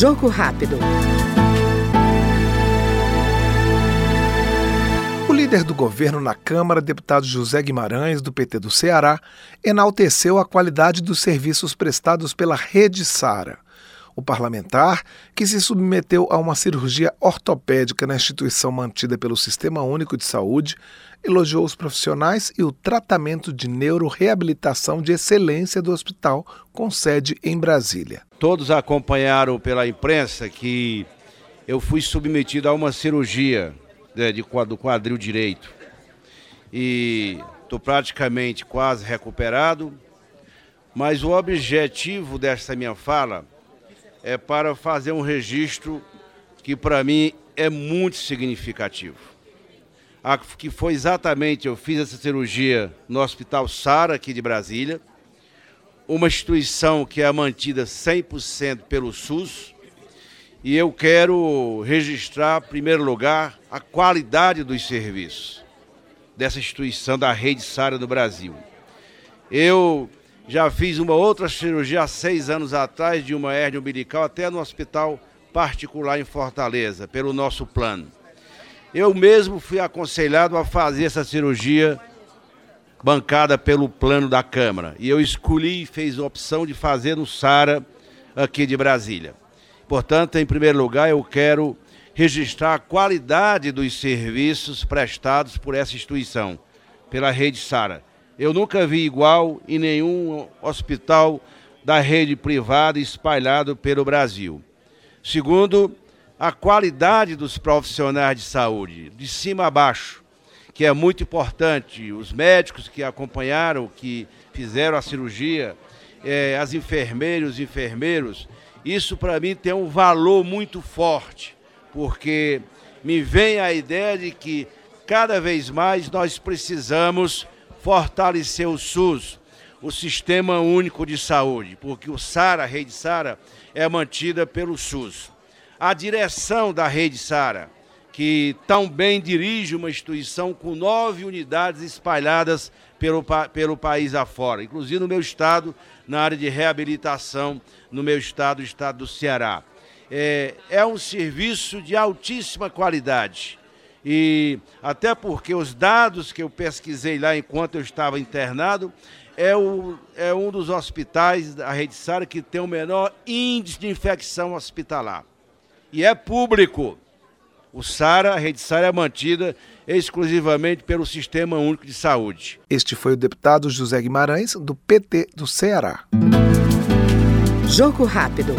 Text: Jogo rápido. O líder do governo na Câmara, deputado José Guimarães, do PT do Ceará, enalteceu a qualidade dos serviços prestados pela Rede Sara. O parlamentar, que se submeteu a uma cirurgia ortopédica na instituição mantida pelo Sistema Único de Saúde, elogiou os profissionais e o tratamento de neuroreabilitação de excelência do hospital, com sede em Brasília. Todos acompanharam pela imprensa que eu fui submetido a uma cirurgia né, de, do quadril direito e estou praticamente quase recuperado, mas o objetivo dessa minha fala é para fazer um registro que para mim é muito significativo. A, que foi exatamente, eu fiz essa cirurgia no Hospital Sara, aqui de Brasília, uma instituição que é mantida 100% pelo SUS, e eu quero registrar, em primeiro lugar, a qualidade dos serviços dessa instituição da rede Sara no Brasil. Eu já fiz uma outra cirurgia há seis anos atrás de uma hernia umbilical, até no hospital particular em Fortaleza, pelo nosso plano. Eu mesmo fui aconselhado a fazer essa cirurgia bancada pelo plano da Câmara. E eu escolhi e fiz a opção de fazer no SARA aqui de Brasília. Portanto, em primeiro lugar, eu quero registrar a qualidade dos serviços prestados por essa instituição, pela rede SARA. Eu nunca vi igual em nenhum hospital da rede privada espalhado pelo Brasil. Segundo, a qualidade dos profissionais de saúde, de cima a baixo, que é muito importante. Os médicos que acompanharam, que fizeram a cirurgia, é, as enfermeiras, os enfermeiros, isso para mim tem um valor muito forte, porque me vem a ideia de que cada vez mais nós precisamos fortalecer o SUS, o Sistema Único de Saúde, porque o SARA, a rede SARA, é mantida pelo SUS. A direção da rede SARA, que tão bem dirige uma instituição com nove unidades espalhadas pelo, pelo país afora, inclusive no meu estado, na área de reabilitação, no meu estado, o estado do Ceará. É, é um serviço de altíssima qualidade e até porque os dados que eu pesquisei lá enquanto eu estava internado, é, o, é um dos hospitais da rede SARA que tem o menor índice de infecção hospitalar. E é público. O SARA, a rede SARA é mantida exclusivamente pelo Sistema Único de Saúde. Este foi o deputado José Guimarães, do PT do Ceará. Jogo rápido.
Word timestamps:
Jogo 0.00 0.28
rápido. 0.28 0.78
O 5.28 5.32
líder 5.34 5.62
do 5.62 5.74
governo 5.74 6.18
na 6.22 6.34
Câmara, 6.34 6.80
deputado 6.80 7.26
José 7.26 7.60
Guimarães, 7.60 8.22
do 8.22 8.32
PT 8.32 8.60
do 8.60 8.70
Ceará, 8.70 9.20
enalteceu 9.62 10.38
a 10.38 10.44
qualidade 10.46 11.02
dos 11.02 11.20
serviços 11.20 11.74
prestados 11.74 12.32
pela 12.32 12.56
Rede 12.56 13.04
Sara. 13.04 13.58
O 14.14 14.22
parlamentar, 14.22 15.02
que 15.34 15.46
se 15.46 15.60
submeteu 15.60 16.28
a 16.30 16.38
uma 16.38 16.54
cirurgia 16.54 17.12
ortopédica 17.20 18.06
na 18.06 18.16
instituição 18.16 18.70
mantida 18.70 19.16
pelo 19.16 19.36
Sistema 19.36 19.82
Único 19.82 20.16
de 20.16 20.24
Saúde, 20.24 20.76
elogiou 21.22 21.64
os 21.64 21.74
profissionais 21.74 22.52
e 22.58 22.62
o 22.62 22.72
tratamento 22.72 23.52
de 23.52 23.68
neuroreabilitação 23.68 25.02
de 25.02 25.12
excelência 25.12 25.82
do 25.82 25.92
hospital, 25.92 26.46
com 26.72 26.90
sede 26.90 27.36
em 27.42 27.58
Brasília. 27.58 28.22
Todos 28.38 28.70
acompanharam 28.70 29.58
pela 29.58 29.86
imprensa 29.86 30.48
que 30.48 31.06
eu 31.68 31.78
fui 31.78 32.00
submetido 32.00 32.68
a 32.68 32.72
uma 32.72 32.90
cirurgia 32.90 33.74
né, 34.14 34.32
de, 34.32 34.42
do 34.66 34.76
quadril 34.76 35.16
direito 35.16 35.70
e 36.72 37.38
estou 37.62 37.78
praticamente 37.78 38.64
quase 38.64 39.04
recuperado, 39.04 39.92
mas 40.94 41.22
o 41.22 41.30
objetivo 41.30 42.38
dessa 42.38 42.74
minha 42.74 42.94
fala 42.94 43.44
é 44.22 44.36
para 44.36 44.74
fazer 44.74 45.12
um 45.12 45.20
registro 45.20 46.02
que 46.62 46.76
para 46.76 47.02
mim 47.02 47.32
é 47.56 47.68
muito 47.68 48.16
significativo. 48.16 49.16
A, 50.22 50.36
que 50.36 50.68
foi 50.68 50.92
exatamente, 50.92 51.66
eu 51.66 51.76
fiz 51.76 51.98
essa 51.98 52.16
cirurgia 52.16 52.94
no 53.08 53.20
Hospital 53.20 53.66
Sara, 53.66 54.14
aqui 54.14 54.32
de 54.32 54.42
Brasília, 54.42 55.00
uma 56.06 56.26
instituição 56.26 57.06
que 57.06 57.22
é 57.22 57.32
mantida 57.32 57.84
100% 57.84 58.82
pelo 58.88 59.12
SUS, 59.12 59.74
e 60.62 60.76
eu 60.76 60.92
quero 60.92 61.80
registrar, 61.82 62.62
em 62.62 62.68
primeiro 62.68 63.02
lugar, 63.02 63.58
a 63.70 63.80
qualidade 63.80 64.62
dos 64.62 64.86
serviços 64.86 65.64
dessa 66.36 66.58
instituição 66.58 67.18
da 67.18 67.32
rede 67.32 67.62
Sara 67.62 67.98
no 67.98 68.06
Brasil. 68.06 68.54
Eu 69.50 70.08
já 70.50 70.68
fiz 70.68 70.98
uma 70.98 71.14
outra 71.14 71.48
cirurgia 71.48 72.02
há 72.02 72.08
seis 72.08 72.50
anos 72.50 72.74
atrás 72.74 73.24
de 73.24 73.36
uma 73.36 73.54
hernia 73.54 73.78
umbilical, 73.78 74.24
até 74.24 74.50
no 74.50 74.58
hospital 74.58 75.16
particular 75.52 76.18
em 76.18 76.24
Fortaleza, 76.24 77.06
pelo 77.06 77.32
nosso 77.32 77.64
plano. 77.64 78.08
Eu 78.92 79.14
mesmo 79.14 79.60
fui 79.60 79.78
aconselhado 79.78 80.56
a 80.56 80.64
fazer 80.64 81.04
essa 81.04 81.22
cirurgia 81.22 82.00
bancada 83.00 83.56
pelo 83.56 83.88
plano 83.88 84.28
da 84.28 84.42
Câmara. 84.42 84.96
E 84.98 85.08
eu 85.08 85.20
escolhi 85.20 85.82
e 85.82 85.86
fiz 85.86 86.18
a 86.18 86.24
opção 86.24 86.66
de 86.66 86.74
fazer 86.74 87.16
no 87.16 87.28
SARA 87.28 87.86
aqui 88.34 88.66
de 88.66 88.76
Brasília. 88.76 89.34
Portanto, 89.86 90.34
em 90.34 90.44
primeiro 90.44 90.78
lugar, 90.78 91.08
eu 91.08 91.22
quero 91.22 91.78
registrar 92.12 92.74
a 92.74 92.78
qualidade 92.80 93.70
dos 93.70 94.00
serviços 94.00 94.82
prestados 94.84 95.56
por 95.56 95.76
essa 95.76 95.94
instituição, 95.94 96.58
pela 97.08 97.30
rede 97.30 97.58
SARA. 97.58 98.09
Eu 98.40 98.54
nunca 98.54 98.86
vi 98.86 99.04
igual 99.04 99.60
em 99.68 99.78
nenhum 99.78 100.48
hospital 100.62 101.42
da 101.84 102.00
rede 102.00 102.34
privada 102.34 102.98
espalhado 102.98 103.76
pelo 103.76 104.02
Brasil. 104.02 104.62
Segundo, 105.22 105.94
a 106.38 106.50
qualidade 106.50 107.36
dos 107.36 107.58
profissionais 107.58 108.38
de 108.38 108.42
saúde, 108.42 109.10
de 109.10 109.28
cima 109.28 109.66
a 109.66 109.70
baixo, 109.70 110.24
que 110.72 110.86
é 110.86 110.92
muito 110.94 111.22
importante. 111.22 112.12
Os 112.12 112.32
médicos 112.32 112.88
que 112.88 113.02
acompanharam, 113.02 113.90
que 113.94 114.26
fizeram 114.54 114.96
a 114.96 115.02
cirurgia, 115.02 115.76
é, 116.24 116.56
as 116.58 116.72
enfermeiras, 116.72 117.50
os 117.50 117.60
enfermeiros, 117.60 118.48
isso 118.82 119.18
para 119.18 119.38
mim 119.38 119.54
tem 119.54 119.74
um 119.74 119.86
valor 119.86 120.42
muito 120.42 120.80
forte, 120.80 121.54
porque 121.92 122.62
me 123.04 123.20
vem 123.20 123.60
a 123.60 123.70
ideia 123.70 124.16
de 124.16 124.30
que 124.30 124.66
cada 125.06 125.38
vez 125.42 125.68
mais 125.68 126.10
nós 126.10 126.38
precisamos 126.38 127.46
fortalecer 127.82 128.68
o 128.68 128.78
SUS, 128.78 129.38
o 129.82 129.90
Sistema 129.90 130.60
Único 130.60 131.06
de 131.06 131.16
Saúde, 131.16 131.76
porque 131.80 132.10
o 132.10 132.18
SARA, 132.18 132.64
a 132.64 132.66
rede 132.66 132.92
SARA, 132.92 133.38
é 133.74 133.88
mantida 133.88 134.46
pelo 134.46 134.76
SUS. 134.76 135.32
A 135.78 135.94
direção 135.94 136.74
da 136.74 136.86
rede 136.86 137.16
SARA, 137.16 137.70
que 138.12 138.54
tão 138.66 138.88
bem 138.88 139.20
dirige 139.20 139.74
uma 139.74 139.88
instituição 139.88 140.52
com 140.52 140.74
nove 140.74 141.24
unidades 141.24 141.80
espalhadas 141.80 142.70
pelo, 142.98 143.24
pelo 143.52 143.76
país 143.76 144.14
afora, 144.14 144.62
inclusive 144.62 145.00
no 145.00 145.08
meu 145.08 145.20
estado, 145.20 145.74
na 146.06 146.20
área 146.20 146.36
de 146.36 146.48
reabilitação, 146.48 147.60
no 147.90 148.02
meu 148.02 148.18
estado, 148.18 148.60
o 148.60 148.64
estado 148.64 148.98
do 148.98 149.06
Ceará. 149.06 149.62
É, 150.10 150.54
é 150.68 150.84
um 150.84 150.98
serviço 150.98 151.80
de 151.80 151.96
altíssima 151.96 152.68
qualidade 152.68 153.59
e 154.04 154.58
até 154.82 155.14
porque 155.14 155.54
os 155.54 155.74
dados 155.74 156.32
que 156.32 156.42
eu 156.42 156.48
pesquisei 156.48 157.18
lá 157.18 157.36
enquanto 157.36 157.74
eu 157.74 157.80
estava 157.80 158.18
internado, 158.18 158.92
é, 159.36 159.56
o, 159.56 159.98
é 160.16 160.34
um 160.34 160.50
dos 160.50 160.68
hospitais 160.68 161.54
da 161.54 161.70
rede 161.72 161.94
SARA 161.94 162.26
que 162.26 162.42
tem 162.42 162.60
o 162.60 162.66
menor 162.66 163.14
índice 163.26 163.78
de 163.78 163.88
infecção 163.88 164.54
hospitalar. 164.54 165.24
E 165.92 166.04
é 166.04 166.14
público. 166.14 166.98
O 167.72 167.82
SARA, 167.82 168.34
a 168.34 168.36
rede 168.36 168.60
SARA 168.60 168.88
é 168.88 168.92
mantida 168.92 169.54
exclusivamente 169.86 170.82
pelo 170.82 171.06
Sistema 171.06 171.56
Único 171.56 171.86
de 171.86 171.94
Saúde. 171.94 172.60
Este 172.68 172.96
foi 172.96 173.12
o 173.12 173.16
deputado 173.16 173.70
José 173.70 174.00
Guimarães, 174.02 174.54
do 174.54 174.74
PT 174.74 175.28
do 175.34 175.46
Ceará. 175.46 176.04
Jogo 177.68 178.04
rápido. 178.04 178.54